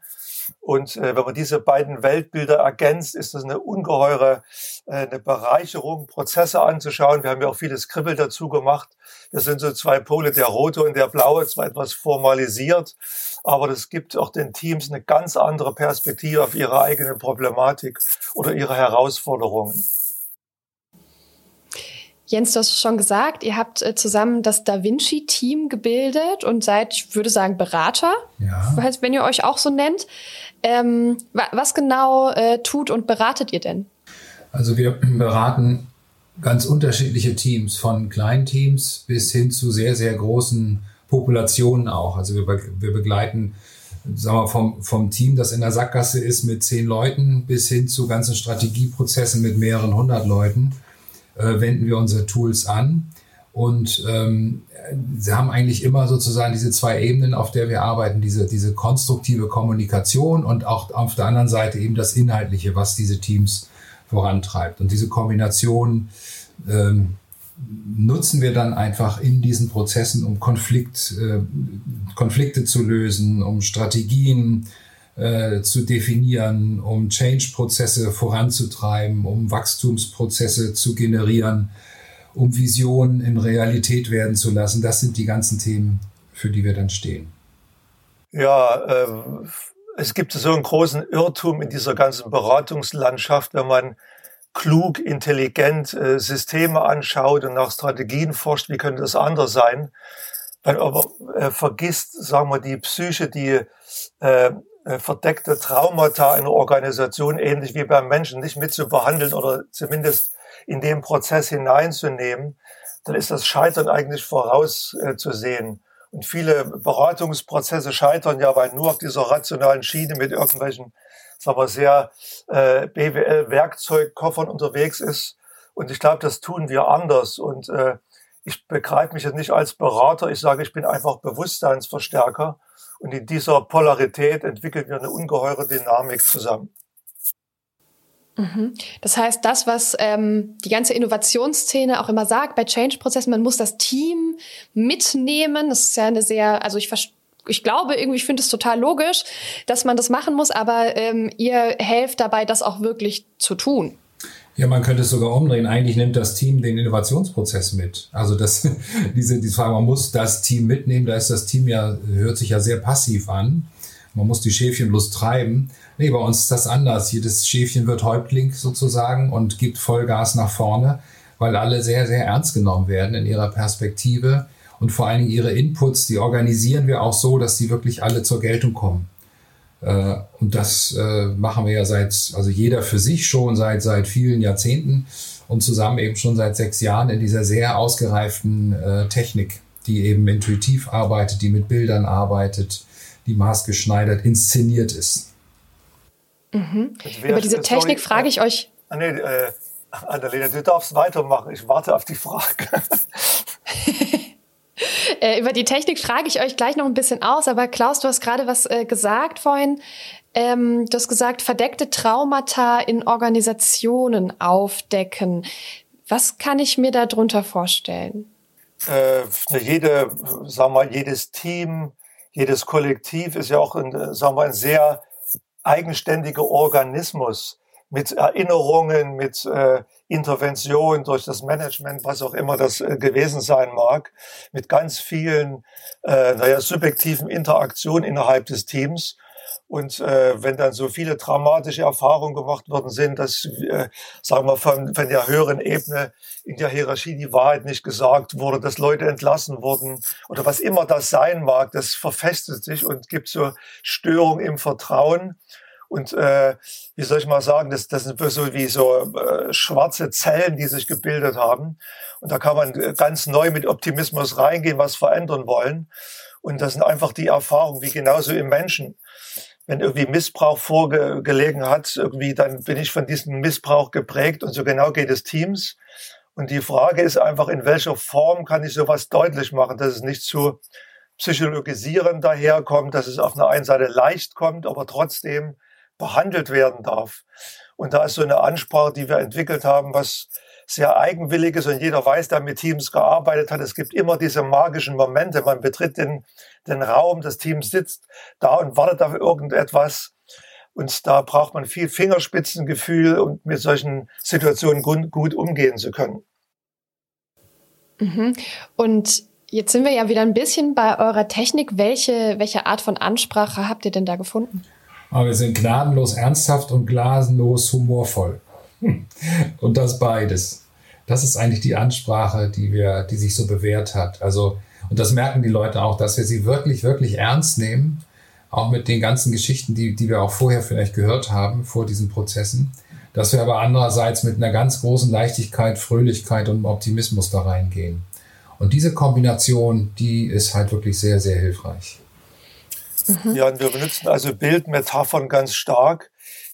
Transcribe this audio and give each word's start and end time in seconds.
Und 0.60 0.96
äh, 0.96 1.16
wenn 1.16 1.24
man 1.24 1.34
diese 1.34 1.60
beiden 1.60 2.02
Weltbilder 2.02 2.56
ergänzt, 2.56 3.14
ist 3.14 3.34
das 3.34 3.44
eine 3.44 3.58
ungeheure 3.58 4.42
äh, 4.86 5.06
eine 5.06 5.18
Bereicherung, 5.18 6.06
Prozesse 6.06 6.62
anzuschauen. 6.62 7.22
Wir 7.22 7.30
haben 7.30 7.42
ja 7.42 7.48
auch 7.48 7.56
viele 7.56 7.76
Skribbel 7.76 8.16
dazu 8.16 8.48
gemacht. 8.48 8.88
Das 9.32 9.44
sind 9.44 9.60
so 9.60 9.72
zwei 9.72 10.00
Pole, 10.00 10.32
der 10.32 10.46
rote 10.46 10.82
und 10.82 10.96
der 10.96 11.08
blaue, 11.08 11.46
zwar 11.46 11.66
etwas 11.66 11.92
formalisiert, 11.92 12.96
aber 13.44 13.68
das 13.68 13.88
gibt 13.88 14.16
auch 14.16 14.30
den 14.30 14.52
Teams 14.52 14.90
eine 14.90 15.02
ganz 15.02 15.36
andere 15.36 15.74
Perspektive 15.74 16.42
auf 16.42 16.54
ihre 16.54 16.80
eigene 16.80 17.14
Problematik 17.16 17.98
oder 18.34 18.54
ihre 18.54 18.76
Herausforderungen. 18.76 19.74
Jens, 22.28 22.52
du 22.52 22.58
hast 22.58 22.78
schon 22.78 22.98
gesagt, 22.98 23.42
ihr 23.42 23.56
habt 23.56 23.80
äh, 23.80 23.94
zusammen 23.94 24.42
das 24.42 24.62
Da 24.62 24.82
Vinci-Team 24.82 25.70
gebildet 25.70 26.44
und 26.44 26.62
seid, 26.62 26.92
ich 26.92 27.16
würde 27.16 27.30
sagen, 27.30 27.56
Berater, 27.56 28.12
ja. 28.38 28.76
wenn 29.00 29.14
ihr 29.14 29.22
euch 29.22 29.44
auch 29.44 29.56
so 29.56 29.70
nennt. 29.70 30.06
Ähm, 30.62 31.16
was 31.52 31.72
genau 31.72 32.30
äh, 32.32 32.58
tut 32.62 32.90
und 32.90 33.06
beratet 33.06 33.54
ihr 33.54 33.60
denn? 33.60 33.86
Also 34.52 34.76
wir 34.76 34.90
beraten 35.18 35.86
ganz 36.42 36.66
unterschiedliche 36.66 37.34
Teams, 37.34 37.78
von 37.78 38.10
kleinen 38.10 38.44
Teams 38.44 39.04
bis 39.06 39.32
hin 39.32 39.50
zu 39.50 39.70
sehr, 39.70 39.96
sehr 39.96 40.12
großen 40.12 40.80
Populationen 41.08 41.88
auch. 41.88 42.18
Also 42.18 42.34
wir, 42.34 42.46
wir 42.46 42.92
begleiten 42.92 43.54
sagen 44.14 44.36
wir, 44.36 44.48
vom, 44.48 44.82
vom 44.82 45.10
Team, 45.10 45.34
das 45.34 45.52
in 45.52 45.62
der 45.62 45.72
Sackgasse 45.72 46.20
ist 46.20 46.44
mit 46.44 46.62
zehn 46.62 46.84
Leuten, 46.84 47.46
bis 47.46 47.68
hin 47.68 47.88
zu 47.88 48.06
ganzen 48.06 48.34
Strategieprozessen 48.34 49.40
mit 49.40 49.56
mehreren 49.56 49.94
hundert 49.94 50.26
Leuten 50.26 50.74
äh, 51.38 51.60
wenden 51.60 51.86
wir 51.86 51.96
unsere 51.96 52.26
Tools 52.26 52.66
an. 52.66 53.08
Und 53.52 54.04
ähm, 54.08 54.62
sie 55.18 55.32
haben 55.32 55.50
eigentlich 55.50 55.82
immer 55.82 56.06
sozusagen 56.06 56.52
diese 56.52 56.70
zwei 56.70 57.02
Ebenen, 57.02 57.34
auf 57.34 57.50
der 57.50 57.68
wir 57.68 57.82
arbeiten, 57.82 58.20
diese, 58.20 58.46
diese 58.46 58.72
konstruktive 58.72 59.48
Kommunikation 59.48 60.44
und 60.44 60.64
auch 60.64 60.92
auf 60.92 61.14
der 61.14 61.26
anderen 61.26 61.48
Seite 61.48 61.78
eben 61.78 61.94
das 61.94 62.12
Inhaltliche, 62.12 62.74
was 62.76 62.94
diese 62.94 63.20
Teams 63.20 63.68
vorantreibt. 64.06 64.80
Und 64.80 64.92
diese 64.92 65.08
Kombination 65.08 66.08
ähm, 66.68 67.16
nutzen 67.96 68.40
wir 68.40 68.52
dann 68.52 68.74
einfach 68.74 69.20
in 69.20 69.42
diesen 69.42 69.68
Prozessen, 69.68 70.24
um 70.24 70.38
Konflikt, 70.38 71.16
äh, 71.20 71.40
Konflikte 72.14 72.64
zu 72.64 72.82
lösen, 72.84 73.42
um 73.42 73.60
Strategien 73.60 74.66
äh, 74.66 74.87
zu 75.62 75.82
definieren, 75.82 76.78
um 76.78 77.08
Change-Prozesse 77.08 78.12
voranzutreiben, 78.12 79.24
um 79.24 79.50
Wachstumsprozesse 79.50 80.74
zu 80.74 80.94
generieren, 80.94 81.70
um 82.34 82.56
Visionen 82.56 83.20
in 83.20 83.36
Realität 83.36 84.12
werden 84.12 84.36
zu 84.36 84.52
lassen. 84.52 84.80
Das 84.80 85.00
sind 85.00 85.16
die 85.16 85.24
ganzen 85.24 85.58
Themen, 85.58 85.98
für 86.32 86.50
die 86.50 86.62
wir 86.62 86.72
dann 86.72 86.88
stehen. 86.88 87.32
Ja, 88.30 88.76
äh, 88.84 89.06
es 89.96 90.14
gibt 90.14 90.32
so 90.32 90.52
einen 90.52 90.62
großen 90.62 91.02
Irrtum 91.10 91.62
in 91.62 91.70
dieser 91.70 91.94
ganzen 91.96 92.30
Beratungslandschaft, 92.30 93.54
wenn 93.54 93.66
man 93.66 93.96
klug, 94.54 94.98
intelligent 94.98 95.94
äh, 95.94 96.20
Systeme 96.20 96.82
anschaut 96.82 97.44
und 97.44 97.54
nach 97.54 97.72
Strategien 97.72 98.32
forscht, 98.32 98.68
wie 98.68 98.76
könnte 98.76 99.02
das 99.02 99.16
anders 99.16 99.52
sein? 99.52 99.90
Man 100.64 100.76
aber 100.76 101.06
äh, 101.36 101.50
vergisst, 101.50 102.12
sagen 102.12 102.50
wir, 102.50 102.60
die 102.60 102.76
Psyche, 102.76 103.28
die 103.28 103.60
äh, 104.20 104.46
äh, 104.46 104.52
verdeckte 104.98 105.58
Traumata 105.58 106.32
einer 106.32 106.50
Organisation 106.50 107.38
ähnlich 107.38 107.74
wie 107.74 107.84
beim 107.84 108.08
Menschen 108.08 108.40
nicht 108.40 108.56
mit 108.56 108.72
zu 108.72 108.88
behandeln 108.88 109.34
oder 109.34 109.64
zumindest 109.70 110.34
in 110.66 110.80
den 110.80 111.00
Prozess 111.00 111.48
hineinzunehmen, 111.48 112.58
dann 113.04 113.14
ist 113.14 113.30
das 113.30 113.46
Scheitern 113.46 113.88
eigentlich 113.88 114.24
vorauszusehen. 114.24 115.82
Und 116.10 116.24
viele 116.24 116.64
Beratungsprozesse 116.64 117.92
scheitern 117.92 118.40
ja, 118.40 118.54
weil 118.56 118.72
nur 118.74 118.90
auf 118.90 118.98
dieser 118.98 119.22
rationalen 119.22 119.82
Schiene 119.82 120.14
mit 120.16 120.32
irgendwelchen, 120.32 120.92
sagen 121.38 121.58
wir, 121.58 121.68
sehr 121.68 122.10
äh, 122.48 122.86
BWL-Werkzeugkoffern 122.86 124.48
unterwegs 124.48 125.00
ist. 125.00 125.36
Und 125.74 125.90
ich 125.90 125.98
glaube, 125.98 126.18
das 126.20 126.40
tun 126.40 126.68
wir 126.68 126.88
anders. 126.88 127.38
Und 127.38 127.68
äh, 127.68 127.98
ich 128.44 128.66
begreife 128.66 129.14
mich 129.14 129.24
jetzt 129.24 129.36
nicht 129.36 129.50
als 129.50 129.74
Berater. 129.74 130.28
Ich 130.28 130.40
sage, 130.40 130.62
ich 130.62 130.72
bin 130.72 130.86
einfach 130.86 131.18
Bewusstseinsverstärker. 131.18 132.58
Und 132.98 133.14
in 133.14 133.26
dieser 133.26 133.60
Polarität 133.62 134.44
entwickeln 134.44 134.88
wir 134.88 134.98
eine 134.98 135.10
ungeheure 135.10 135.66
Dynamik 135.66 136.20
zusammen. 136.22 136.70
Mhm. 138.36 138.74
Das 139.00 139.16
heißt, 139.16 139.44
das, 139.44 139.66
was 139.66 139.96
ähm, 139.98 140.56
die 140.64 140.68
ganze 140.68 140.94
Innovationsszene 140.94 142.00
auch 142.00 142.08
immer 142.08 142.24
sagt 142.24 142.54
bei 142.54 142.64
Change-Prozessen, 142.64 143.30
man 143.30 143.42
muss 143.42 143.56
das 143.56 143.78
Team 143.78 144.38
mitnehmen. 144.74 145.68
Das 145.68 145.80
ist 145.84 145.96
ja 145.96 146.06
eine 146.06 146.22
sehr, 146.22 146.64
also 146.64 146.78
ich 146.78 146.88
ich 147.48 147.62
glaube 147.62 147.94
irgendwie, 147.94 148.16
ich 148.16 148.26
finde 148.26 148.42
es 148.42 148.48
total 148.48 148.78
logisch, 148.78 149.24
dass 149.66 149.84
man 149.84 149.96
das 149.96 150.10
machen 150.10 150.34
muss, 150.34 150.50
aber 150.50 150.96
ähm, 150.96 151.30
ihr 151.38 151.76
helft 151.78 152.20
dabei, 152.20 152.44
das 152.44 152.62
auch 152.62 152.80
wirklich 152.80 153.24
zu 153.38 153.54
tun. 153.54 153.98
Ja, 154.58 154.66
man 154.66 154.82
könnte 154.82 155.02
es 155.02 155.10
sogar 155.10 155.36
umdrehen. 155.36 155.66
Eigentlich 155.66 155.96
nimmt 155.96 156.16
das 156.16 156.34
Team 156.34 156.60
den 156.62 156.78
Innovationsprozess 156.78 157.74
mit. 157.74 158.08
Also 158.10 158.34
das, 158.34 158.68
diese, 159.14 159.40
diese 159.40 159.54
Frage, 159.54 159.72
man 159.72 159.84
muss 159.84 160.10
das 160.10 160.42
Team 160.42 160.66
mitnehmen. 160.66 161.06
Da 161.06 161.14
ist 161.14 161.30
das 161.30 161.46
Team 161.46 161.68
ja, 161.68 161.96
hört 162.12 162.36
sich 162.36 162.48
ja 162.48 162.58
sehr 162.58 162.78
passiv 162.78 163.28
an. 163.28 163.68
Man 164.14 164.26
muss 164.26 164.40
die 164.40 164.50
Schäfchen 164.50 164.88
bloß 164.88 165.10
treiben. 165.10 165.70
Nee, 165.96 166.10
bei 166.10 166.18
uns 166.18 166.40
ist 166.40 166.50
das 166.50 166.66
anders. 166.66 167.12
Jedes 167.12 167.46
Schäfchen 167.46 167.86
wird 167.86 168.02
Häuptling 168.02 168.52
sozusagen 168.52 169.32
und 169.32 169.60
gibt 169.60 169.78
Vollgas 169.78 170.34
nach 170.34 170.50
vorne, 170.50 170.98
weil 171.38 171.54
alle 171.54 171.80
sehr, 171.84 172.08
sehr 172.08 172.24
ernst 172.26 172.52
genommen 172.52 172.88
werden 172.88 173.14
in 173.14 173.26
ihrer 173.26 173.52
Perspektive. 173.52 174.46
Und 174.80 174.90
vor 174.90 175.06
allen 175.06 175.20
Dingen 175.20 175.30
ihre 175.30 175.52
Inputs, 175.52 176.08
die 176.08 176.18
organisieren 176.18 176.88
wir 176.88 177.00
auch 177.02 177.12
so, 177.12 177.38
dass 177.38 177.58
die 177.58 177.70
wirklich 177.70 178.02
alle 178.02 178.24
zur 178.24 178.40
Geltung 178.40 178.74
kommen. 178.74 179.08
Äh, 179.80 180.16
und 180.40 180.54
das 180.54 180.94
äh, 180.98 181.26
machen 181.26 181.66
wir 181.66 181.72
ja 181.72 181.84
seit, 181.84 182.32
also 182.34 182.50
jeder 182.50 182.82
für 182.82 182.98
sich 182.98 183.26
schon 183.26 183.56
seit, 183.56 183.82
seit 183.82 184.08
vielen 184.08 184.40
Jahrzehnten 184.40 185.06
und 185.46 185.62
zusammen 185.62 185.98
eben 185.98 186.16
schon 186.16 186.36
seit 186.36 186.56
sechs 186.56 186.80
Jahren 186.80 187.10
in 187.10 187.20
dieser 187.20 187.44
sehr 187.44 187.78
ausgereiften 187.78 188.72
äh, 188.72 189.08
Technik, 189.08 189.60
die 189.86 190.04
eben 190.04 190.26
intuitiv 190.26 190.88
arbeitet, 190.88 191.42
die 191.42 191.48
mit 191.48 191.68
Bildern 191.68 192.04
arbeitet, 192.04 192.84
die 193.26 193.34
maßgeschneidert 193.34 194.24
inszeniert 194.24 194.92
ist. 194.92 195.32
Mhm. 196.52 196.96
Über 197.22 197.40
diese 197.40 197.60
Technik 197.60 197.98
sorry, 197.98 198.08
frage 198.08 198.28
ich 198.28 198.40
euch. 198.40 198.70
Ah, 198.88 198.96
nee, 198.96 199.06
äh, 199.06 199.52
Annalena, 199.90 200.48
du 200.48 200.62
darfst 200.62 200.94
weitermachen. 200.94 201.52
Ich 201.52 201.66
warte 201.68 201.94
auf 201.94 202.04
die 202.04 202.14
Frage. 202.14 202.66
Äh, 205.20 205.40
über 205.40 205.52
die 205.52 205.64
Technik 205.64 205.98
frage 205.98 206.28
ich 206.28 206.40
euch 206.40 206.56
gleich 206.56 206.76
noch 206.76 206.86
ein 206.86 206.94
bisschen 206.94 207.22
aus, 207.22 207.48
aber 207.48 207.66
Klaus, 207.66 207.98
du 208.00 208.08
hast 208.08 208.20
gerade 208.20 208.46
was 208.46 208.66
äh, 208.66 208.84
gesagt 208.84 209.40
vorhin. 209.40 209.80
Ähm, 210.34 210.86
du 210.86 210.94
hast 210.94 211.08
gesagt, 211.08 211.42
verdeckte 211.42 211.90
Traumata 211.90 212.78
in 212.78 213.06
Organisationen 213.06 214.38
aufdecken. 214.40 215.44
Was 216.06 216.38
kann 216.38 216.58
ich 216.58 216.78
mir 216.78 216.90
darunter 216.90 217.42
vorstellen? 217.42 218.32
Äh, 218.88 219.22
jede, 219.58 220.10
sagen 220.44 220.74
wir, 220.74 220.90
jedes 220.90 221.32
Team, 221.32 221.92
jedes 222.32 222.64
Kollektiv 222.64 223.34
ist 223.34 223.50
ja 223.50 223.58
auch 223.58 223.74
ein, 223.74 224.14
sagen 224.14 224.36
wir, 224.36 224.44
ein 224.44 224.52
sehr 224.52 225.02
eigenständiger 225.64 226.44
Organismus 226.44 227.58
mit 227.90 228.12
Erinnerungen, 228.12 229.14
mit 229.14 229.44
äh, 229.46 229.82
Intervention 230.08 231.04
durch 231.04 231.24
das 231.24 231.42
Management, 231.42 232.04
was 232.04 232.22
auch 232.22 232.34
immer 232.34 232.56
das 232.56 232.80
äh, 232.80 232.96
gewesen 232.98 233.40
sein 233.40 233.74
mag, 233.74 234.12
mit 234.52 234.68
ganz 234.68 234.98
vielen 234.98 235.64
äh, 236.02 236.34
naja, 236.34 236.60
subjektiven 236.60 237.28
Interaktionen 237.28 238.04
innerhalb 238.04 238.46
des 238.46 238.66
Teams. 238.66 239.16
Und 239.66 240.00
äh, 240.00 240.42
wenn 240.42 240.56
dann 240.56 240.72
so 240.72 240.88
viele 240.88 241.16
dramatische 241.16 241.82
Erfahrungen 241.82 242.34
gemacht 242.34 242.70
worden 242.70 242.88
sind, 242.88 243.18
dass, 243.18 243.44
äh, 243.44 243.88
sagen 244.22 244.46
wir, 244.46 244.56
von, 244.56 244.94
von 244.94 245.08
der 245.08 245.26
höheren 245.26 245.60
Ebene 245.60 246.12
in 246.44 246.56
der 246.56 246.70
Hierarchie 246.70 247.16
die 247.16 247.32
Wahrheit 247.34 247.66
nicht 247.66 247.84
gesagt 247.84 248.38
wurde, 248.38 248.60
dass 248.60 248.78
Leute 248.78 249.06
entlassen 249.06 249.60
wurden 249.60 250.00
oder 250.30 250.46
was 250.46 250.60
immer 250.60 250.86
das 250.86 251.10
sein 251.10 251.42
mag, 251.42 251.72
das 251.72 251.94
verfestigt 251.94 252.64
sich 252.64 252.86
und 252.86 253.10
gibt 253.10 253.28
so 253.28 253.52
Störung 253.82 254.40
im 254.40 254.56
Vertrauen. 254.56 255.38
Und 255.88 256.12
äh, 256.12 256.56
wie 256.96 257.02
soll 257.02 257.18
ich 257.18 257.26
mal 257.26 257.40
sagen, 257.40 257.70
das, 257.70 257.88
das 257.88 258.04
sind 258.04 258.20
so 258.20 258.52
wie 258.52 258.66
so 258.66 259.12
äh, 259.14 259.52
schwarze 259.52 260.10
Zellen, 260.10 260.56
die 260.56 260.66
sich 260.66 260.86
gebildet 260.86 261.36
haben. 261.36 261.78
Und 262.20 262.30
da 262.30 262.38
kann 262.38 262.56
man 262.56 262.72
ganz 262.94 263.26
neu 263.26 263.50
mit 263.50 263.66
Optimismus 263.66 264.36
reingehen, 264.36 264.78
was 264.78 264.96
verändern 264.96 265.46
wollen. 265.46 265.90
Und 266.42 266.60
das 266.60 266.74
sind 266.74 266.82
einfach 266.82 267.12
die 267.12 267.28
Erfahrungen, 267.28 267.82
wie 267.82 267.90
genauso 267.90 268.32
im 268.32 268.48
Menschen 268.48 268.96
wenn 269.68 269.80
irgendwie 269.80 270.06
Missbrauch 270.06 270.58
vorgelegen 270.58 271.68
hat, 271.68 271.94
irgendwie, 271.94 272.32
dann 272.32 272.64
bin 272.64 272.78
ich 272.78 272.90
von 272.90 273.06
diesem 273.06 273.40
Missbrauch 273.40 273.90
geprägt 273.90 274.42
und 274.42 274.54
so 274.54 274.64
genau 274.64 274.92
geht 274.92 275.10
es 275.10 275.22
Teams. 275.24 275.76
Und 276.34 276.50
die 276.50 276.62
Frage 276.62 277.02
ist 277.02 277.18
einfach, 277.18 277.48
in 277.48 277.66
welcher 277.66 277.94
Form 277.94 278.46
kann 278.46 278.64
ich 278.64 278.72
sowas 278.72 279.10
deutlich 279.10 279.52
machen, 279.52 279.76
dass 279.76 279.88
es 279.88 280.00
nicht 280.00 280.22
zu 280.22 280.58
psychologisieren 281.18 282.22
daherkommt, 282.22 282.94
dass 282.94 283.06
es 283.06 283.18
auf 283.18 283.34
einer 283.34 283.48
einen 283.48 283.64
Seite 283.64 283.88
leicht 283.88 284.34
kommt, 284.34 284.66
aber 284.66 284.86
trotzdem 284.86 285.56
behandelt 285.98 286.50
werden 286.50 286.82
darf. 286.82 287.24
Und 287.76 287.92
da 287.92 288.04
ist 288.04 288.14
so 288.14 288.22
eine 288.22 288.40
Ansprache, 288.40 288.92
die 288.92 289.08
wir 289.08 289.18
entwickelt 289.18 289.64
haben, 289.64 289.94
was 289.94 290.28
sehr 290.66 290.98
eigenwillig 290.98 291.56
ist 291.56 291.66
und 291.66 291.80
jeder 291.80 292.04
weiß, 292.04 292.28
der 292.28 292.40
mit 292.40 292.58
Teams 292.58 292.92
gearbeitet 292.92 293.50
hat, 293.50 293.60
es 293.60 293.74
gibt 293.74 293.94
immer 293.94 294.18
diese 294.18 294.42
magischen 294.42 294.96
Momente. 294.96 295.40
Man 295.42 295.60
betritt 295.60 295.96
den 295.96 296.24
den 296.68 296.82
Raum, 296.82 297.20
das 297.20 297.38
Team 297.38 297.62
sitzt 297.62 298.06
da 298.38 298.54
und 298.56 298.76
wartet 298.76 299.02
auf 299.02 299.14
irgendetwas. 299.14 300.14
Und 300.74 301.06
da 301.06 301.22
braucht 301.22 301.54
man 301.54 301.64
viel 301.64 301.88
Fingerspitzengefühl, 301.88 303.18
um 303.18 303.40
mit 303.42 303.58
solchen 303.58 304.08
Situationen 304.22 304.82
gut, 304.82 305.10
gut 305.10 305.34
umgehen 305.34 305.76
zu 305.76 305.90
können. 305.90 306.22
Mhm. 307.98 308.34
Und 308.76 309.24
jetzt 309.50 309.72
sind 309.72 309.84
wir 309.84 309.90
ja 309.90 310.08
wieder 310.08 310.20
ein 310.20 310.34
bisschen 310.34 310.76
bei 310.76 310.98
eurer 311.00 311.26
Technik. 311.26 311.70
Welche, 311.76 312.38
welche 312.38 312.66
Art 312.66 312.80
von 312.80 312.96
Ansprache 312.96 313.68
habt 313.68 313.84
ihr 313.86 313.90
denn 313.90 314.04
da 314.04 314.14
gefunden? 314.14 314.62
Aber 315.10 315.26
wir 315.26 315.34
sind 315.34 315.58
gnadenlos 315.58 316.14
ernsthaft 316.14 316.70
und 316.70 316.86
gnadenlos 316.86 317.72
humorvoll. 317.72 318.40
Und 319.60 319.76
das 319.76 319.98
beides. 319.98 320.64
Das 321.06 321.24
ist 321.24 321.36
eigentlich 321.36 321.60
die 321.60 321.74
Ansprache, 321.74 322.50
die 322.50 322.72
wir, 322.72 323.02
die 323.04 323.16
sich 323.16 323.34
so 323.34 323.46
bewährt 323.46 323.94
hat. 323.94 324.20
Also 324.20 324.58
und 324.90 324.98
das 324.98 325.12
merken 325.12 325.42
die 325.42 325.48
Leute 325.48 325.82
auch, 325.82 325.96
dass 325.96 326.16
wir 326.16 326.24
sie 326.24 326.44
wirklich, 326.44 326.82
wirklich 326.82 327.18
ernst 327.18 327.58
nehmen, 327.58 328.02
auch 328.50 328.70
mit 328.70 328.88
den 328.88 329.00
ganzen 329.00 329.32
Geschichten, 329.32 329.74
die, 329.74 329.94
die 329.94 330.08
wir 330.08 330.22
auch 330.22 330.30
vorher 330.30 330.62
vielleicht 330.62 330.94
gehört 330.94 331.30
haben, 331.30 331.64
vor 331.64 331.84
diesen 331.84 332.08
Prozessen, 332.08 332.72
dass 333.12 333.32
wir 333.32 333.42
aber 333.42 333.60
andererseits 333.60 334.22
mit 334.22 334.36
einer 334.36 334.50
ganz 334.50 334.80
großen 334.80 335.10
Leichtigkeit, 335.10 335.78
Fröhlichkeit 335.78 336.48
und 336.48 336.64
Optimismus 336.64 337.30
da 337.30 337.42
reingehen. 337.42 338.02
Und 338.58 338.72
diese 338.72 338.94
Kombination, 338.94 339.90
die 339.98 340.26
ist 340.26 340.54
halt 340.54 340.72
wirklich 340.72 340.98
sehr, 340.98 341.20
sehr 341.20 341.38
hilfreich. 341.38 342.00
Mhm. 343.08 343.34
Ja, 343.34 343.46
und 343.46 343.60
wir 343.60 343.70
benutzen 343.70 344.08
also 344.08 344.34
Bildmetaphern 344.34 345.28
ganz 345.28 345.54
stark, 345.54 346.10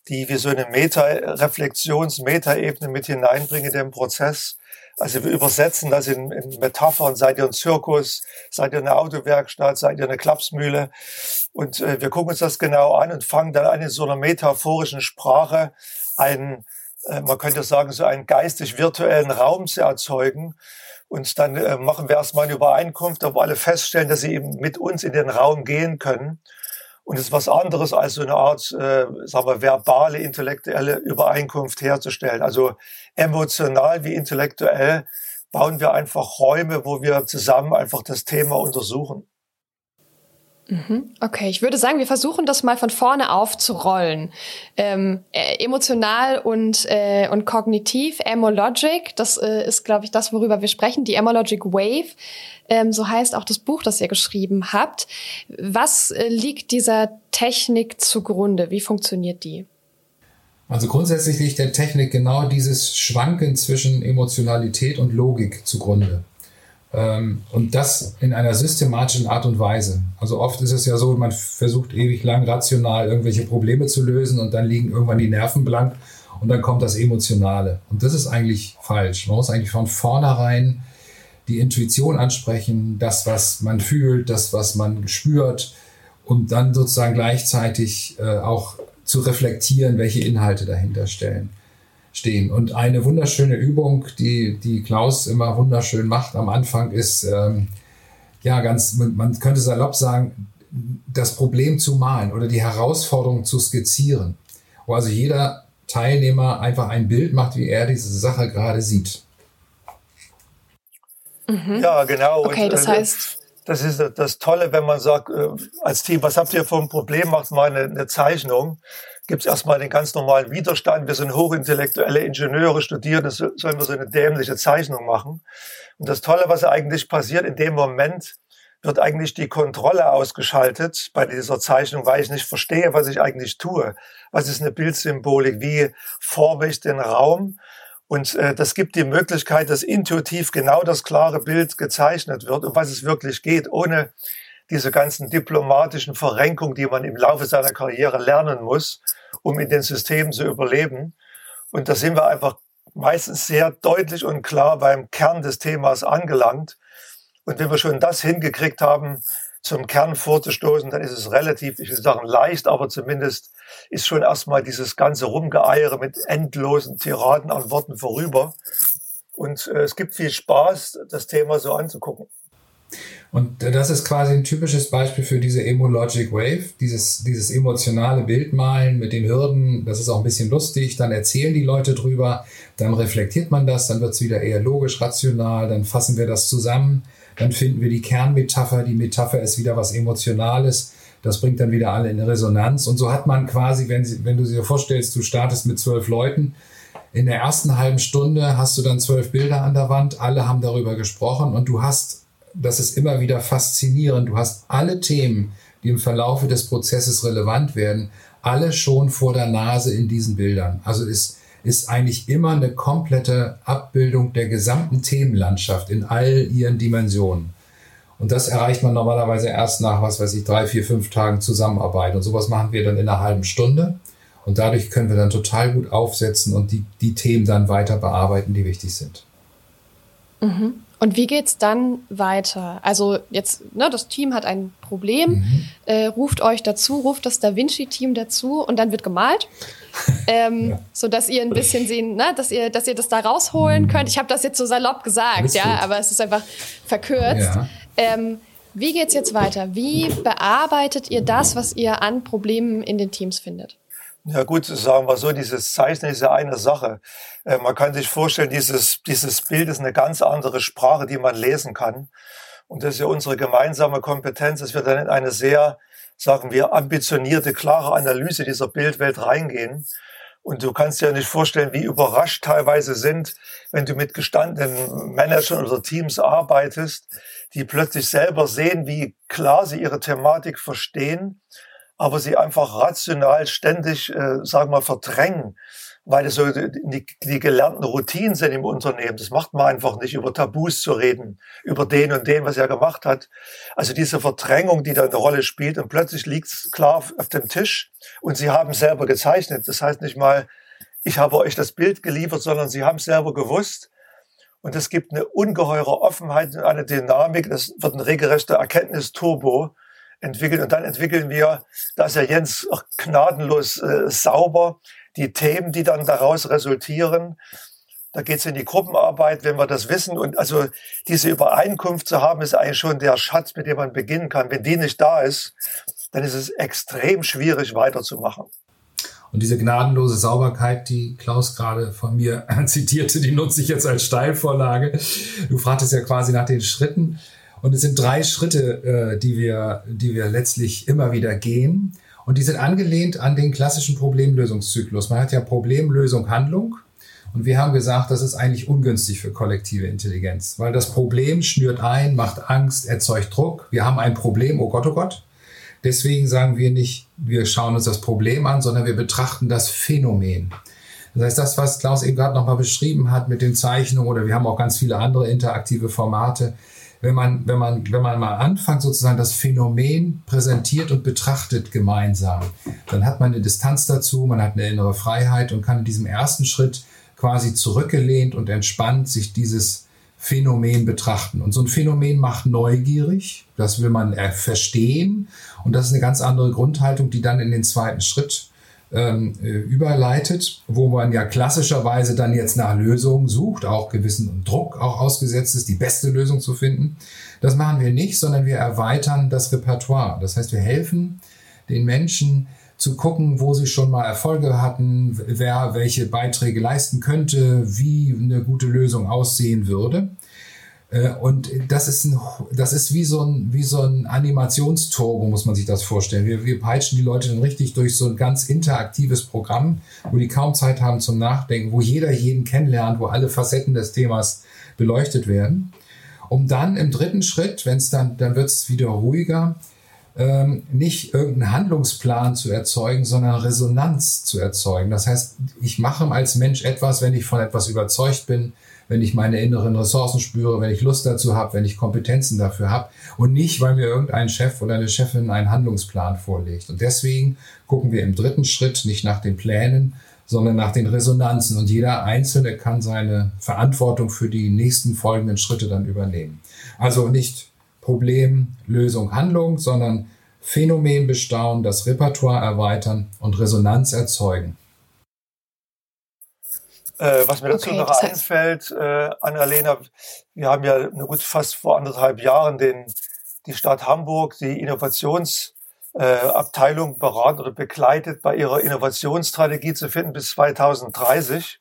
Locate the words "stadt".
473.54-473.86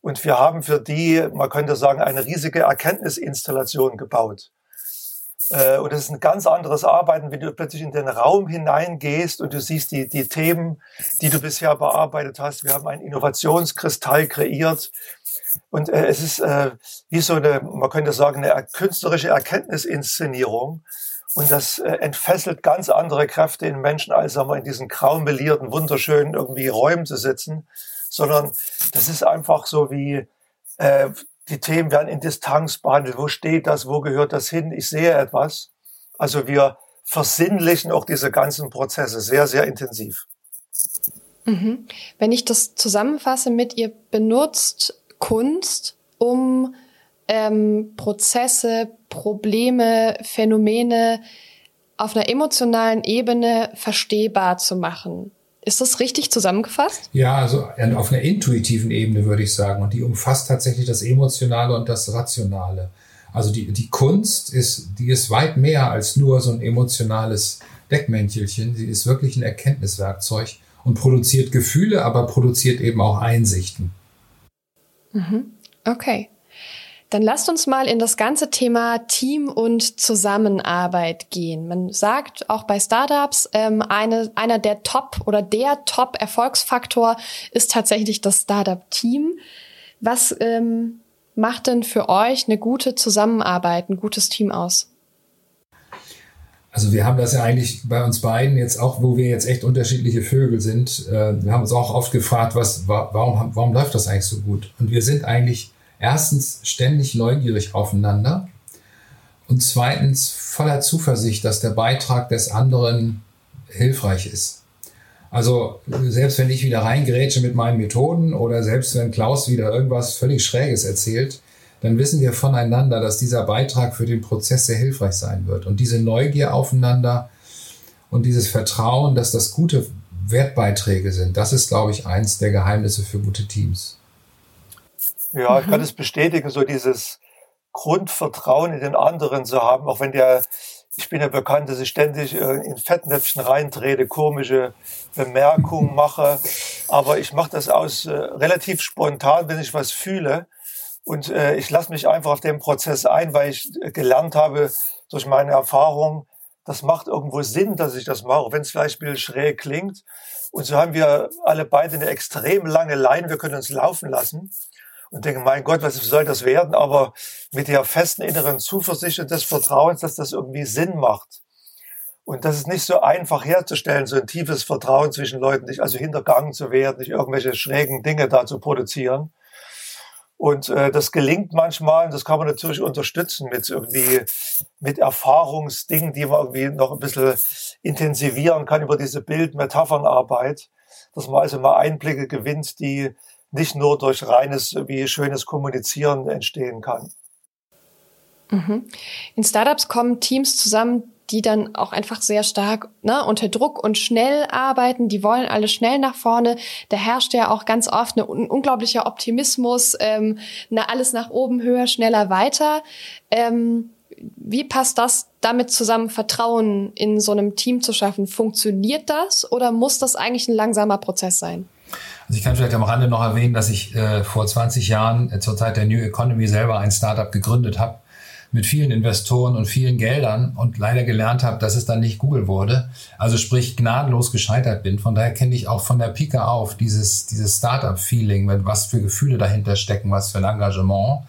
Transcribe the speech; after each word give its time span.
Und 0.00 0.24
wir 0.24 0.38
haben 0.38 0.62
für 0.62 0.80
die, 0.80 1.26
man 1.32 1.48
könnte 1.48 1.74
sagen, 1.76 2.00
eine 2.00 2.24
riesige 2.24 2.60
Erkenntnisinstallation 2.60 3.96
gebaut. 3.96 4.52
Äh, 5.50 5.78
und 5.78 5.92
das 5.92 6.00
ist 6.00 6.10
ein 6.10 6.20
ganz 6.20 6.46
anderes 6.46 6.84
Arbeiten, 6.84 7.30
wenn 7.30 7.40
du 7.40 7.52
plötzlich 7.52 7.82
in 7.82 7.92
den 7.92 8.08
Raum 8.08 8.48
hineingehst 8.48 9.40
und 9.40 9.52
du 9.52 9.60
siehst 9.60 9.90
die, 9.90 10.08
die 10.08 10.26
Themen, 10.28 10.82
die 11.20 11.30
du 11.30 11.40
bisher 11.40 11.76
bearbeitet 11.76 12.38
hast. 12.38 12.64
Wir 12.64 12.74
haben 12.74 12.86
einen 12.86 13.02
Innovationskristall 13.02 14.26
kreiert. 14.26 14.90
Und 15.70 15.88
äh, 15.88 16.06
es 16.06 16.20
ist 16.20 16.40
äh, 16.40 16.72
wie 17.10 17.20
so 17.20 17.34
eine, 17.34 17.60
man 17.60 17.90
könnte 17.90 18.12
sagen, 18.12 18.44
eine 18.44 18.66
künstlerische 18.72 19.28
Erkenntnisinszenierung. 19.28 20.84
Und 21.34 21.50
das 21.50 21.78
äh, 21.78 21.90
entfesselt 21.96 22.62
ganz 22.62 22.88
andere 22.88 23.26
Kräfte 23.26 23.66
in 23.66 23.80
Menschen, 23.80 24.12
als 24.12 24.36
wir, 24.36 24.56
in 24.56 24.64
diesen 24.64 24.88
graumelierten, 24.88 25.72
wunderschönen 25.72 26.34
irgendwie 26.34 26.68
Räumen 26.68 27.06
zu 27.06 27.16
sitzen, 27.16 27.68
sondern 28.08 28.52
das 28.92 29.08
ist 29.08 29.26
einfach 29.26 29.66
so 29.66 29.90
wie, 29.90 30.28
äh, 30.78 31.10
die 31.48 31.60
Themen 31.60 31.90
werden 31.90 32.08
in 32.08 32.20
Distanz 32.20 32.78
behandelt. 32.78 33.18
Wo 33.18 33.28
steht 33.28 33.66
das? 33.66 33.86
Wo 33.86 34.00
gehört 34.00 34.32
das 34.32 34.48
hin? 34.48 34.72
Ich 34.72 34.88
sehe 34.88 35.12
etwas. 35.12 35.70
Also 36.18 36.46
wir 36.46 36.78
versinnlichen 37.04 37.92
auch 37.92 38.04
diese 38.04 38.30
ganzen 38.30 38.70
Prozesse 38.70 39.20
sehr, 39.20 39.46
sehr 39.46 39.64
intensiv. 39.64 40.26
Mhm. 41.44 41.86
Wenn 42.18 42.32
ich 42.32 42.44
das 42.44 42.74
zusammenfasse 42.74 43.50
mit, 43.50 43.76
ihr 43.76 43.92
benutzt 44.10 45.02
Kunst, 45.18 45.96
um 46.18 46.74
ähm, 47.28 47.92
Prozesse, 47.96 48.90
Probleme, 49.10 50.16
Phänomene 50.22 51.20
auf 51.96 52.16
einer 52.16 52.28
emotionalen 52.28 53.04
Ebene 53.04 53.70
verstehbar 53.74 54.58
zu 54.58 54.76
machen. 54.76 55.30
Ist 55.64 55.80
das 55.80 55.98
richtig 55.98 56.30
zusammengefasst? 56.30 57.08
Ja, 57.12 57.36
also 57.36 57.68
auf 57.96 58.12
einer 58.12 58.20
intuitiven 58.20 58.90
Ebene 58.90 59.24
würde 59.24 59.44
ich 59.44 59.54
sagen. 59.54 59.82
Und 59.82 59.94
die 59.94 60.02
umfasst 60.02 60.48
tatsächlich 60.48 60.86
das 60.86 61.02
Emotionale 61.02 61.74
und 61.74 61.88
das 61.88 62.12
Rationale. 62.12 62.90
Also 63.32 63.50
die, 63.50 63.72
die 63.72 63.88
Kunst 63.88 64.52
ist, 64.52 64.90
die 64.98 65.08
ist 65.08 65.30
weit 65.30 65.56
mehr 65.56 65.90
als 65.90 66.16
nur 66.16 66.40
so 66.40 66.52
ein 66.52 66.60
emotionales 66.60 67.60
Deckmäntelchen. 67.90 68.76
Sie 68.76 68.86
ist 68.86 69.06
wirklich 69.06 69.36
ein 69.36 69.42
Erkenntniswerkzeug 69.42 70.56
und 70.84 70.94
produziert 70.94 71.50
Gefühle, 71.50 72.04
aber 72.04 72.26
produziert 72.26 72.80
eben 72.80 73.00
auch 73.00 73.18
Einsichten. 73.18 73.90
Mhm. 75.12 75.46
Okay. 75.84 76.28
Dann 77.14 77.22
lasst 77.22 77.48
uns 77.48 77.68
mal 77.68 77.86
in 77.86 78.00
das 78.00 78.16
ganze 78.16 78.50
Thema 78.50 78.98
Team 79.06 79.48
und 79.48 80.00
Zusammenarbeit 80.00 81.30
gehen. 81.30 81.68
Man 81.68 81.92
sagt 81.92 82.50
auch 82.50 82.64
bei 82.64 82.80
Startups, 82.80 83.48
ähm, 83.52 83.82
eine, 83.82 84.32
einer 84.34 84.58
der 84.58 84.82
Top 84.82 85.20
oder 85.24 85.40
der 85.40 85.84
Top-Erfolgsfaktor 85.84 87.16
ist 87.52 87.70
tatsächlich 87.70 88.20
das 88.20 88.40
Startup-Team. 88.40 89.34
Was 90.00 90.34
ähm, 90.40 91.02
macht 91.36 91.68
denn 91.68 91.84
für 91.84 92.08
euch 92.08 92.48
eine 92.48 92.58
gute 92.58 92.96
Zusammenarbeit, 92.96 93.90
ein 93.90 93.96
gutes 93.96 94.28
Team 94.28 94.50
aus? 94.50 94.90
Also 96.72 96.90
wir 96.90 97.06
haben 97.06 97.18
das 97.18 97.32
ja 97.32 97.44
eigentlich 97.44 97.82
bei 97.88 98.02
uns 98.02 98.22
beiden 98.22 98.56
jetzt 98.56 98.80
auch, 98.80 99.00
wo 99.00 99.16
wir 99.16 99.28
jetzt 99.28 99.46
echt 99.46 99.62
unterschiedliche 99.62 100.22
Vögel 100.22 100.60
sind. 100.60 101.06
Äh, 101.06 101.44
wir 101.44 101.52
haben 101.52 101.60
uns 101.60 101.70
auch 101.70 101.94
oft 101.94 102.10
gefragt, 102.10 102.56
was, 102.56 102.88
warum, 102.88 103.54
warum 103.54 103.72
läuft 103.72 103.94
das 103.94 104.08
eigentlich 104.08 104.24
so 104.24 104.40
gut? 104.40 104.74
Und 104.80 104.90
wir 104.90 105.00
sind 105.00 105.24
eigentlich 105.24 105.70
erstens 106.04 106.60
ständig 106.64 107.14
neugierig 107.14 107.74
aufeinander 107.74 108.48
und 109.48 109.62
zweitens 109.62 110.28
voller 110.28 110.82
Zuversicht, 110.82 111.44
dass 111.46 111.60
der 111.60 111.70
Beitrag 111.70 112.28
des 112.28 112.50
anderen 112.50 113.22
hilfreich 113.68 114.26
ist. 114.26 114.60
Also 115.30 115.80
selbst 115.86 116.38
wenn 116.38 116.50
ich 116.50 116.62
wieder 116.62 116.82
reingrätsche 116.82 117.40
mit 117.40 117.54
meinen 117.54 117.78
Methoden 117.78 118.34
oder 118.34 118.62
selbst 118.62 118.94
wenn 118.94 119.12
Klaus 119.12 119.48
wieder 119.48 119.72
irgendwas 119.72 120.14
völlig 120.14 120.44
Schräges 120.44 120.84
erzählt, 120.84 121.40
dann 121.80 121.96
wissen 121.96 122.20
wir 122.20 122.34
voneinander, 122.34 123.00
dass 123.00 123.16
dieser 123.16 123.44
Beitrag 123.44 123.96
für 123.96 124.06
den 124.06 124.20
Prozess 124.20 124.66
sehr 124.66 124.76
hilfreich 124.76 125.14
sein 125.14 125.46
wird. 125.46 125.64
Und 125.64 125.80
diese 125.80 125.98
Neugier 126.00 126.52
aufeinander 126.52 127.30
und 128.10 128.26
dieses 128.26 128.46
Vertrauen, 128.46 129.14
dass 129.14 129.32
das 129.32 129.52
gute 129.52 129.86
Wertbeiträge 130.28 131.12
sind, 131.12 131.38
das 131.38 131.54
ist, 131.54 131.68
glaube 131.68 131.92
ich, 131.92 132.06
eins 132.06 132.36
der 132.36 132.52
Geheimnisse 132.52 133.02
für 133.02 133.18
gute 133.18 133.48
Teams. 133.48 133.96
Ja, 135.34 135.58
ich 135.58 135.66
kann 135.66 135.80
mhm. 135.80 135.84
es 135.84 135.92
bestätigen, 135.92 136.48
so 136.48 136.62
dieses 136.62 137.18
Grundvertrauen 137.72 138.72
in 138.72 138.80
den 138.80 138.94
anderen 138.94 139.44
zu 139.44 139.60
haben, 139.60 139.88
auch 139.88 139.98
wenn 139.98 140.12
der, 140.12 140.44
ich 140.96 141.08
bin 141.08 141.20
ja 141.20 141.26
bekannt, 141.26 141.68
dass 141.68 141.80
ich 141.80 141.88
ständig 141.88 142.34
äh, 142.34 142.60
in 142.64 142.76
Fettnäpfchen 142.76 143.42
reintrete, 143.42 144.06
komische 144.06 144.74
Bemerkungen 145.16 145.92
mache, 145.96 146.38
aber 146.86 147.18
ich 147.18 147.32
mache 147.32 147.50
das 147.50 147.68
aus 147.68 148.06
äh, 148.06 148.12
relativ 148.12 148.80
spontan, 148.80 149.48
wenn 149.48 149.58
ich 149.58 149.74
was 149.74 149.90
fühle. 149.90 150.46
Und 151.02 151.30
äh, 151.30 151.56
ich 151.56 151.68
lasse 151.68 151.90
mich 151.90 152.06
einfach 152.06 152.30
auf 152.30 152.40
den 152.40 152.60
Prozess 152.60 153.04
ein, 153.04 153.34
weil 153.34 153.50
ich 153.50 153.68
gelernt 153.92 154.36
habe 154.36 154.70
durch 155.10 155.26
meine 155.26 155.50
Erfahrung, 155.50 156.28
das 156.64 156.82
macht 156.82 157.08
irgendwo 157.08 157.42
Sinn, 157.42 157.74
dass 157.74 157.96
ich 157.96 158.04
das 158.04 158.22
mache, 158.22 158.52
wenn 158.52 158.62
es 158.62 158.70
vielleicht 158.70 159.02
ein 159.02 159.06
bisschen 159.12 159.34
schräg 159.34 159.60
klingt. 159.60 160.04
Und 160.52 160.64
so 160.64 160.76
haben 160.76 160.94
wir 160.94 161.28
alle 161.44 161.64
beide 161.64 161.96
eine 161.96 162.06
extrem 162.06 162.64
lange 162.66 162.94
Leine, 162.94 163.28
wir 163.28 163.36
können 163.36 163.56
uns 163.56 163.68
laufen 163.68 164.08
lassen 164.08 164.52
und 165.14 165.24
denke, 165.24 165.40
mein 165.40 165.62
Gott, 165.62 165.80
was 165.80 165.94
soll 165.94 166.24
das 166.24 166.44
werden? 166.44 166.74
Aber 166.74 167.14
mit 167.52 167.68
der 167.68 167.84
festen 167.84 168.22
inneren 168.22 168.58
Zuversicht 168.58 169.20
und 169.20 169.30
des 169.30 169.44
Vertrauens, 169.44 170.00
dass 170.00 170.16
das 170.16 170.32
irgendwie 170.32 170.64
Sinn 170.64 170.96
macht. 170.96 171.40
Und 172.24 172.44
das 172.44 172.56
ist 172.56 172.66
nicht 172.66 172.82
so 172.82 173.00
einfach 173.00 173.44
herzustellen, 173.44 174.06
so 174.06 174.16
ein 174.16 174.26
tiefes 174.26 174.64
Vertrauen 174.64 175.12
zwischen 175.12 175.38
Leuten, 175.38 175.66
nicht 175.66 175.80
also 175.80 175.98
hintergangen 175.98 176.52
zu 176.52 176.72
werden, 176.72 176.98
nicht 176.98 177.10
irgendwelche 177.10 177.54
schrägen 177.54 178.02
Dinge 178.02 178.28
da 178.28 178.44
zu 178.44 178.58
produzieren. 178.58 179.32
Und 180.36 180.68
äh, 180.68 180.90
das 180.90 181.12
gelingt 181.12 181.52
manchmal, 181.52 182.06
und 182.06 182.12
das 182.12 182.24
kann 182.24 182.38
man 182.38 182.48
natürlich 182.48 182.80
unterstützen 182.80 183.48
mit 183.52 183.70
irgendwie 183.70 184.22
mit 184.80 184.98
Erfahrungsdingen, 184.98 186.12
die 186.12 186.26
man 186.26 186.40
irgendwie 186.40 186.70
noch 186.70 186.90
ein 186.90 186.98
bisschen 186.98 187.34
intensivieren 187.82 188.66
kann 188.66 188.82
über 188.82 188.96
diese 188.96 189.20
Bild-Metaphernarbeit, 189.20 190.70
dass 191.14 191.28
man 191.28 191.42
also 191.42 191.60
mal 191.60 191.76
Einblicke 191.76 192.26
gewinnt, 192.26 192.80
die 192.80 193.14
nicht 193.54 193.74
nur 193.76 193.96
durch 193.98 194.26
reines, 194.26 194.74
wie 194.86 195.06
schönes 195.06 195.46
Kommunizieren 195.46 196.28
entstehen 196.28 196.80
kann. 196.80 197.10
Mhm. 198.50 198.88
In 199.36 199.44
Startups 199.44 199.88
kommen 199.88 200.20
Teams 200.20 200.56
zusammen, 200.56 201.04
die 201.30 201.40
dann 201.40 201.74
auch 201.74 201.92
einfach 201.92 202.20
sehr 202.20 202.42
stark 202.42 202.90
ne, 203.02 203.24
unter 203.24 203.48
Druck 203.48 203.82
und 203.82 203.96
schnell 203.96 204.46
arbeiten. 204.50 205.08
Die 205.08 205.22
wollen 205.22 205.46
alle 205.46 205.68
schnell 205.68 205.98
nach 205.98 206.14
vorne. 206.14 206.56
Da 206.90 206.96
herrscht 206.96 207.32
ja 207.32 207.50
auch 207.50 207.64
ganz 207.64 207.88
oft 207.88 208.16
ein 208.18 208.22
unglaublicher 208.22 209.06
Optimismus, 209.06 209.96
ähm, 210.00 210.38
na, 210.68 210.88
alles 210.88 211.12
nach 211.12 211.30
oben, 211.30 211.62
höher, 211.62 211.86
schneller, 211.86 212.28
weiter. 212.28 212.82
Ähm, 213.30 213.90
wie 214.36 214.64
passt 214.64 214.98
das 214.98 215.28
damit 215.40 215.70
zusammen, 215.70 216.10
Vertrauen 216.10 216.92
in 216.94 217.20
so 217.20 217.32
einem 217.32 217.56
Team 217.56 217.80
zu 217.80 217.92
schaffen? 217.92 218.26
Funktioniert 218.26 219.08
das 219.08 219.50
oder 219.50 219.72
muss 219.72 219.98
das 219.98 220.16
eigentlich 220.16 220.48
ein 220.48 220.54
langsamer 220.54 220.98
Prozess 220.98 221.38
sein? 221.38 221.68
Also 222.28 222.38
ich 222.38 222.44
kann 222.44 222.56
vielleicht 222.56 222.74
am 222.74 222.82
Rande 222.82 223.08
noch 223.08 223.22
erwähnen, 223.22 223.54
dass 223.54 223.68
ich 223.68 223.94
äh, 223.94 224.24
vor 224.24 224.46
20 224.46 224.88
Jahren 224.88 225.30
äh, 225.30 225.40
zur 225.40 225.56
Zeit 225.56 225.76
der 225.76 225.86
New 225.86 225.98
Economy 225.98 226.46
selber 226.46 226.78
ein 226.78 226.90
Startup 226.90 227.30
gegründet 227.30 227.78
habe 227.78 227.98
mit 228.54 228.66
vielen 228.66 228.92
Investoren 228.92 229.56
und 229.56 229.66
vielen 229.66 229.98
Geldern 229.98 230.52
und 230.54 230.78
leider 230.78 231.02
gelernt 231.02 231.42
habe, 231.42 231.58
dass 231.58 231.74
es 231.74 231.86
dann 231.86 231.98
nicht 231.98 232.18
Google 232.18 232.46
wurde. 232.46 232.88
Also 233.18 233.36
sprich 233.36 233.76
gnadenlos 233.76 234.30
gescheitert 234.30 234.84
bin. 234.84 235.00
Von 235.00 235.16
daher 235.16 235.34
kenne 235.34 235.56
ich 235.56 235.66
auch 235.66 235.82
von 235.82 235.98
der 235.98 236.08
Pike 236.08 236.46
auf 236.46 236.76
dieses, 236.76 237.26
dieses 237.26 237.56
Startup-Feeling, 237.56 238.64
was 238.64 238.86
für 238.86 239.00
Gefühle 239.00 239.38
dahinter 239.38 239.74
stecken, 239.74 240.12
was 240.12 240.30
für 240.30 240.38
ein 240.38 240.44
Engagement. 240.44 241.24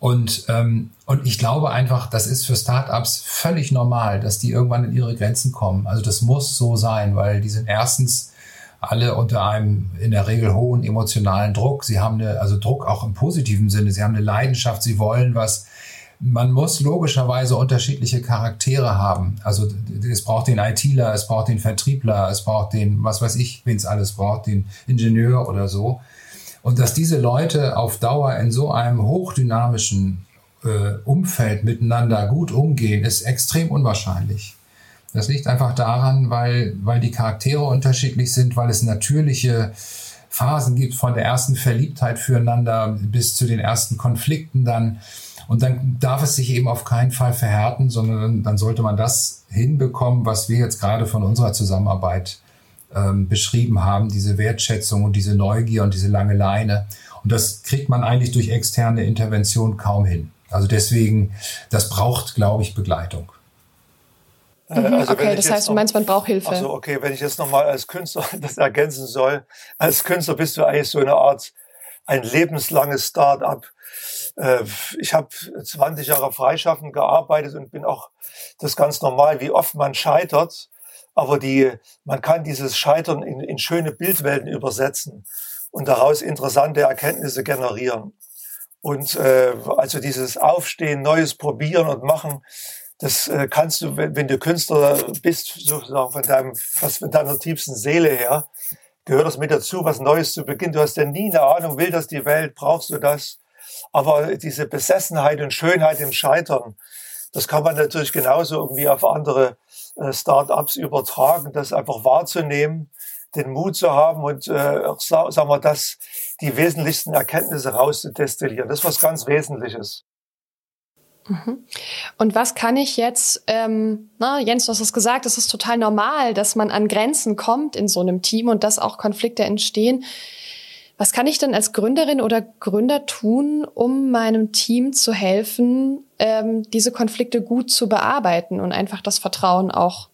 Und, 0.00 0.46
ähm, 0.48 0.90
und 1.06 1.24
ich 1.26 1.38
glaube 1.38 1.70
einfach, 1.70 2.10
das 2.10 2.26
ist 2.26 2.44
für 2.44 2.56
Startups 2.56 3.22
völlig 3.24 3.70
normal, 3.70 4.18
dass 4.18 4.40
die 4.40 4.50
irgendwann 4.50 4.84
in 4.84 4.92
ihre 4.96 5.14
Grenzen 5.14 5.52
kommen. 5.52 5.86
Also 5.86 6.02
das 6.02 6.22
muss 6.22 6.56
so 6.56 6.74
sein, 6.74 7.14
weil 7.14 7.40
die 7.40 7.50
sind 7.50 7.68
erstens 7.68 8.32
alle 8.80 9.16
unter 9.16 9.44
einem 9.44 9.90
in 10.00 10.12
der 10.12 10.26
Regel 10.28 10.54
hohen 10.54 10.84
emotionalen 10.84 11.52
Druck. 11.52 11.84
Sie 11.84 11.98
haben 11.98 12.20
eine, 12.20 12.40
also 12.40 12.58
Druck 12.58 12.86
auch 12.86 13.04
im 13.04 13.14
positiven 13.14 13.70
Sinne. 13.70 13.90
Sie 13.90 14.02
haben 14.02 14.14
eine 14.14 14.24
Leidenschaft, 14.24 14.82
sie 14.82 14.98
wollen 14.98 15.34
was. 15.34 15.66
Man 16.20 16.50
muss 16.50 16.80
logischerweise 16.80 17.56
unterschiedliche 17.56 18.22
Charaktere 18.22 18.98
haben. 18.98 19.36
Also 19.44 19.68
es 20.08 20.24
braucht 20.24 20.48
den 20.48 20.58
ITler, 20.58 21.12
es 21.12 21.28
braucht 21.28 21.48
den 21.48 21.60
Vertriebler, 21.60 22.28
es 22.28 22.42
braucht 22.42 22.72
den, 22.72 23.04
was 23.04 23.22
weiß 23.22 23.36
ich, 23.36 23.62
wen 23.64 23.76
es 23.76 23.86
alles 23.86 24.12
braucht, 24.12 24.46
den 24.46 24.66
Ingenieur 24.86 25.48
oder 25.48 25.68
so. 25.68 26.00
Und 26.62 26.80
dass 26.80 26.94
diese 26.94 27.18
Leute 27.18 27.76
auf 27.76 27.98
Dauer 27.98 28.34
in 28.36 28.50
so 28.50 28.72
einem 28.72 29.02
hochdynamischen 29.02 30.26
äh, 30.64 30.98
Umfeld 31.04 31.62
miteinander 31.64 32.26
gut 32.26 32.50
umgehen, 32.50 33.04
ist 33.04 33.22
extrem 33.22 33.70
unwahrscheinlich. 33.70 34.57
Das 35.12 35.28
liegt 35.28 35.46
einfach 35.46 35.74
daran, 35.74 36.30
weil, 36.30 36.76
weil 36.82 37.00
die 37.00 37.10
Charaktere 37.10 37.62
unterschiedlich 37.62 38.32
sind, 38.32 38.56
weil 38.56 38.68
es 38.70 38.82
natürliche 38.82 39.72
Phasen 40.28 40.76
gibt 40.76 40.94
von 40.94 41.14
der 41.14 41.24
ersten 41.24 41.56
Verliebtheit 41.56 42.18
füreinander 42.18 42.96
bis 43.00 43.34
zu 43.34 43.46
den 43.46 43.58
ersten 43.58 43.96
Konflikten 43.96 44.64
dann. 44.64 45.00
Und 45.48 45.62
dann 45.62 45.96
darf 45.98 46.22
es 46.22 46.36
sich 46.36 46.50
eben 46.50 46.68
auf 46.68 46.84
keinen 46.84 47.10
Fall 47.10 47.32
verhärten, 47.32 47.88
sondern 47.88 48.42
dann 48.42 48.58
sollte 48.58 48.82
man 48.82 48.98
das 48.98 49.44
hinbekommen, 49.48 50.26
was 50.26 50.50
wir 50.50 50.58
jetzt 50.58 50.78
gerade 50.78 51.06
von 51.06 51.22
unserer 51.22 51.54
Zusammenarbeit 51.54 52.38
ähm, 52.94 53.28
beschrieben 53.28 53.82
haben, 53.82 54.10
diese 54.10 54.36
Wertschätzung 54.36 55.04
und 55.04 55.16
diese 55.16 55.34
Neugier 55.34 55.82
und 55.82 55.94
diese 55.94 56.08
lange 56.08 56.34
Leine. 56.34 56.86
Und 57.22 57.32
das 57.32 57.62
kriegt 57.62 57.88
man 57.88 58.04
eigentlich 58.04 58.32
durch 58.32 58.50
externe 58.50 59.04
Intervention 59.04 59.78
kaum 59.78 60.04
hin. 60.04 60.30
Also 60.50 60.68
deswegen, 60.68 61.32
das 61.70 61.88
braucht, 61.88 62.34
glaube 62.34 62.62
ich, 62.62 62.74
Begleitung. 62.74 63.32
Äh, 64.68 64.80
mhm, 64.80 64.94
also 64.94 65.12
okay, 65.12 65.34
das 65.34 65.50
heißt, 65.50 65.68
du 65.68 65.72
meinst, 65.72 65.94
man 65.94 66.04
braucht 66.04 66.26
Hilfe. 66.26 66.50
Also 66.50 66.70
okay, 66.70 66.98
wenn 67.00 67.12
ich 67.12 67.20
jetzt 67.20 67.38
nochmal 67.38 67.66
als 67.66 67.86
Künstler 67.86 68.24
das 68.40 68.58
ergänzen 68.58 69.06
soll, 69.06 69.46
als 69.78 70.04
Künstler 70.04 70.34
bist 70.34 70.56
du 70.56 70.64
eigentlich 70.64 70.90
so 70.90 70.98
eine 70.98 71.14
Art 71.14 71.52
ein 72.08 72.22
lebenslanges 72.22 73.06
Start-up. 73.06 73.66
Äh, 74.36 74.64
ich 74.98 75.12
habe 75.12 75.28
20 75.28 76.06
Jahre 76.06 76.32
freischaffend 76.32 76.94
gearbeitet 76.94 77.54
und 77.54 77.70
bin 77.70 77.84
auch 77.84 78.10
das 78.58 78.76
ganz 78.76 79.02
normal, 79.02 79.40
wie 79.40 79.50
oft 79.50 79.74
man 79.74 79.94
scheitert. 79.94 80.70
Aber 81.14 81.38
die, 81.38 81.70
man 82.04 82.22
kann 82.22 82.44
dieses 82.44 82.78
Scheitern 82.78 83.22
in, 83.22 83.40
in 83.40 83.58
schöne 83.58 83.92
Bildwelten 83.92 84.48
übersetzen 84.48 85.26
und 85.70 85.86
daraus 85.86 86.22
interessante 86.22 86.82
Erkenntnisse 86.82 87.44
generieren. 87.44 88.14
Und 88.80 89.16
äh, 89.16 89.54
also 89.76 90.00
dieses 90.00 90.38
Aufstehen, 90.38 91.02
Neues 91.02 91.34
probieren 91.34 91.88
und 91.88 92.04
machen, 92.04 92.42
das 92.98 93.28
äh, 93.28 93.48
kannst 93.48 93.80
du, 93.80 93.96
wenn, 93.96 94.16
wenn 94.16 94.28
du 94.28 94.38
Künstler 94.38 94.98
bist, 95.22 95.54
sozusagen 95.54 96.12
von 96.12 96.22
deinem, 96.22 96.52
was 96.80 96.98
von 96.98 97.10
deiner 97.10 97.38
tiefsten 97.38 97.76
Seele 97.76 98.10
her, 98.10 98.48
gehört 99.04 99.26
das 99.26 99.38
mit 99.38 99.50
dazu, 99.50 99.84
was 99.84 100.00
Neues 100.00 100.34
zu 100.34 100.44
beginnen. 100.44 100.72
Du 100.72 100.80
hast 100.80 100.96
ja 100.96 101.04
nie 101.04 101.30
eine 101.30 101.42
Ahnung, 101.42 101.78
will 101.78 101.90
das 101.90 102.08
die 102.08 102.24
Welt, 102.24 102.54
brauchst 102.54 102.90
du 102.90 102.98
das? 102.98 103.38
Aber 103.92 104.36
diese 104.36 104.66
Besessenheit 104.66 105.40
und 105.40 105.52
Schönheit 105.52 106.00
im 106.00 106.12
Scheitern, 106.12 106.76
das 107.32 107.46
kann 107.46 107.62
man 107.62 107.76
natürlich 107.76 108.12
genauso 108.12 108.56
irgendwie 108.56 108.88
auf 108.88 109.04
andere 109.04 109.56
äh, 109.96 110.12
Start-ups 110.12 110.76
übertragen, 110.76 111.52
das 111.52 111.72
einfach 111.72 112.04
wahrzunehmen, 112.04 112.90
den 113.34 113.50
Mut 113.50 113.76
zu 113.76 113.90
haben 113.90 114.24
und 114.24 114.48
äh, 114.48 114.80
sagen 114.98 115.48
wir, 115.48 115.60
das 115.60 115.98
die 116.40 116.56
wesentlichsten 116.56 117.12
Erkenntnisse 117.12 117.70
rauszudestillieren. 117.70 118.68
Das 118.68 118.80
ist 118.80 118.84
was 118.84 119.00
ganz 119.00 119.26
Wesentliches. 119.26 120.04
Und 122.18 122.34
was 122.34 122.54
kann 122.54 122.76
ich 122.76 122.96
jetzt, 122.96 123.42
ähm, 123.46 124.10
na, 124.18 124.40
Jens, 124.40 124.66
du 124.66 124.70
hast 124.70 124.80
es 124.80 124.92
gesagt, 124.92 125.26
es 125.26 125.38
ist 125.38 125.50
total 125.50 125.78
normal, 125.78 126.34
dass 126.34 126.56
man 126.56 126.70
an 126.70 126.88
Grenzen 126.88 127.36
kommt 127.36 127.76
in 127.76 127.88
so 127.88 128.00
einem 128.00 128.22
Team 128.22 128.48
und 128.48 128.64
dass 128.64 128.78
auch 128.78 128.98
Konflikte 128.98 129.44
entstehen. 129.44 130.04
Was 130.96 131.12
kann 131.12 131.28
ich 131.28 131.38
denn 131.38 131.54
als 131.54 131.72
Gründerin 131.72 132.20
oder 132.20 132.40
Gründer 132.40 133.06
tun, 133.06 133.64
um 133.72 134.10
meinem 134.10 134.50
Team 134.50 134.92
zu 134.92 135.12
helfen, 135.12 136.00
ähm, 136.18 136.68
diese 136.70 136.90
Konflikte 136.90 137.40
gut 137.40 137.70
zu 137.70 137.88
bearbeiten 137.88 138.58
und 138.58 138.72
einfach 138.72 139.00
das 139.00 139.20
Vertrauen 139.20 139.70
auch 139.70 140.08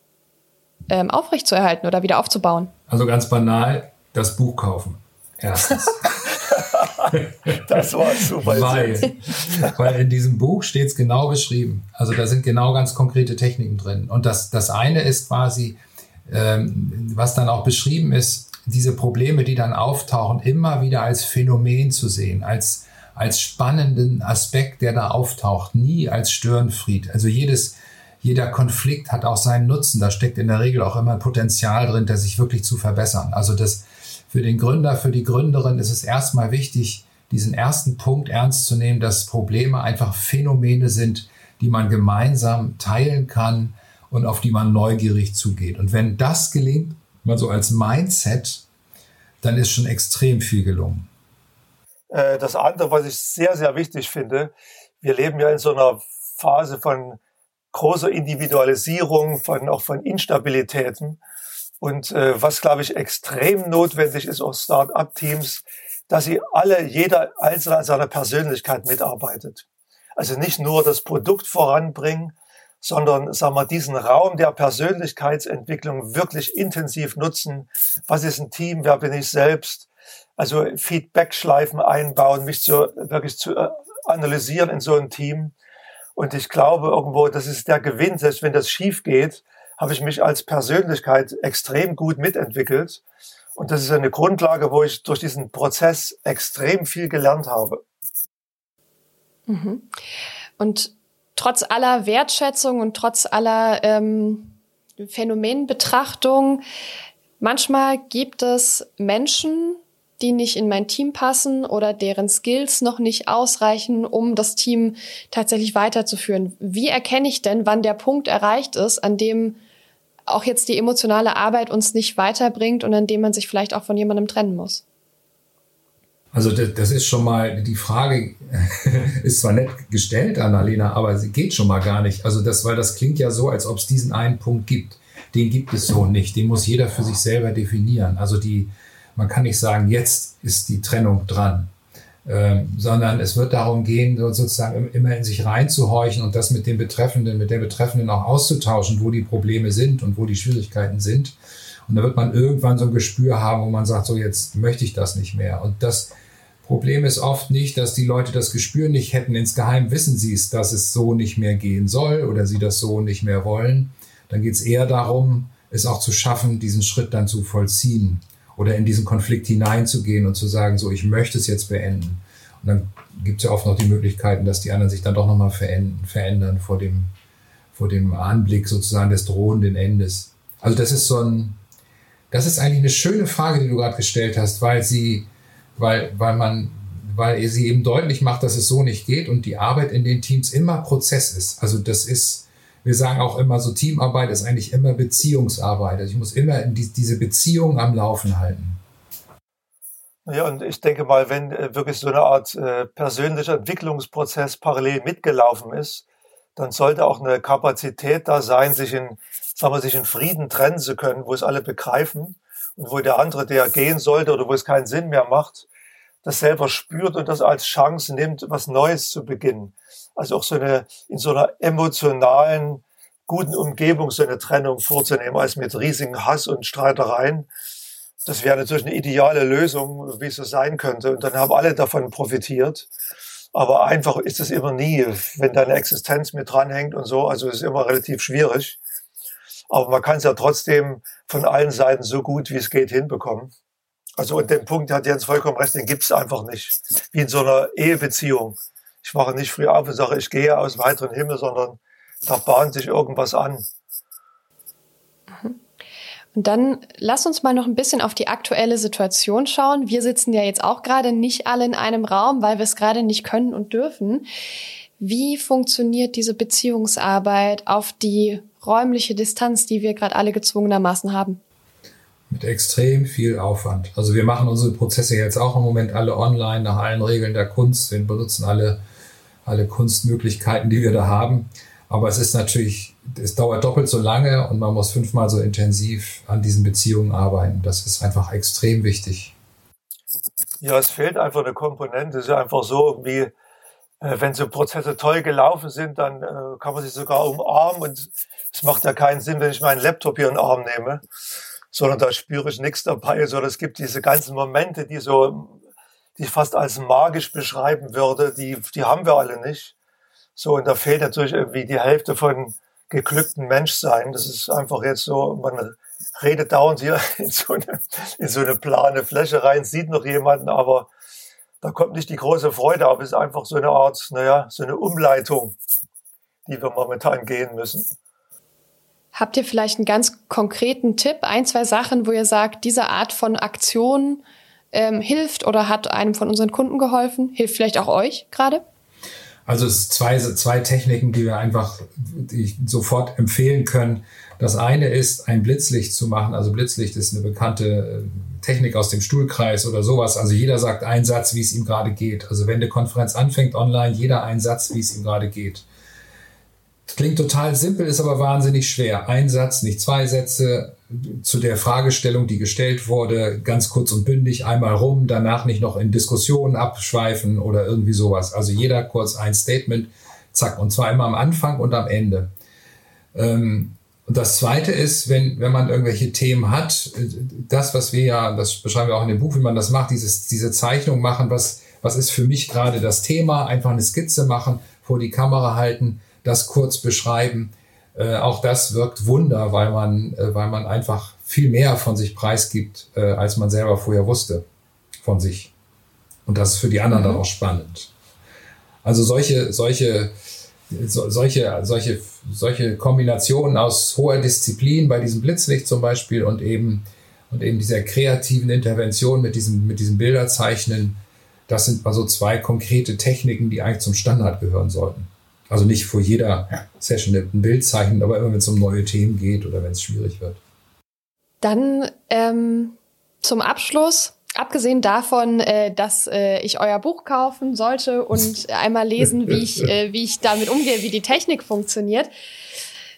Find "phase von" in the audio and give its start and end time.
56.38-57.20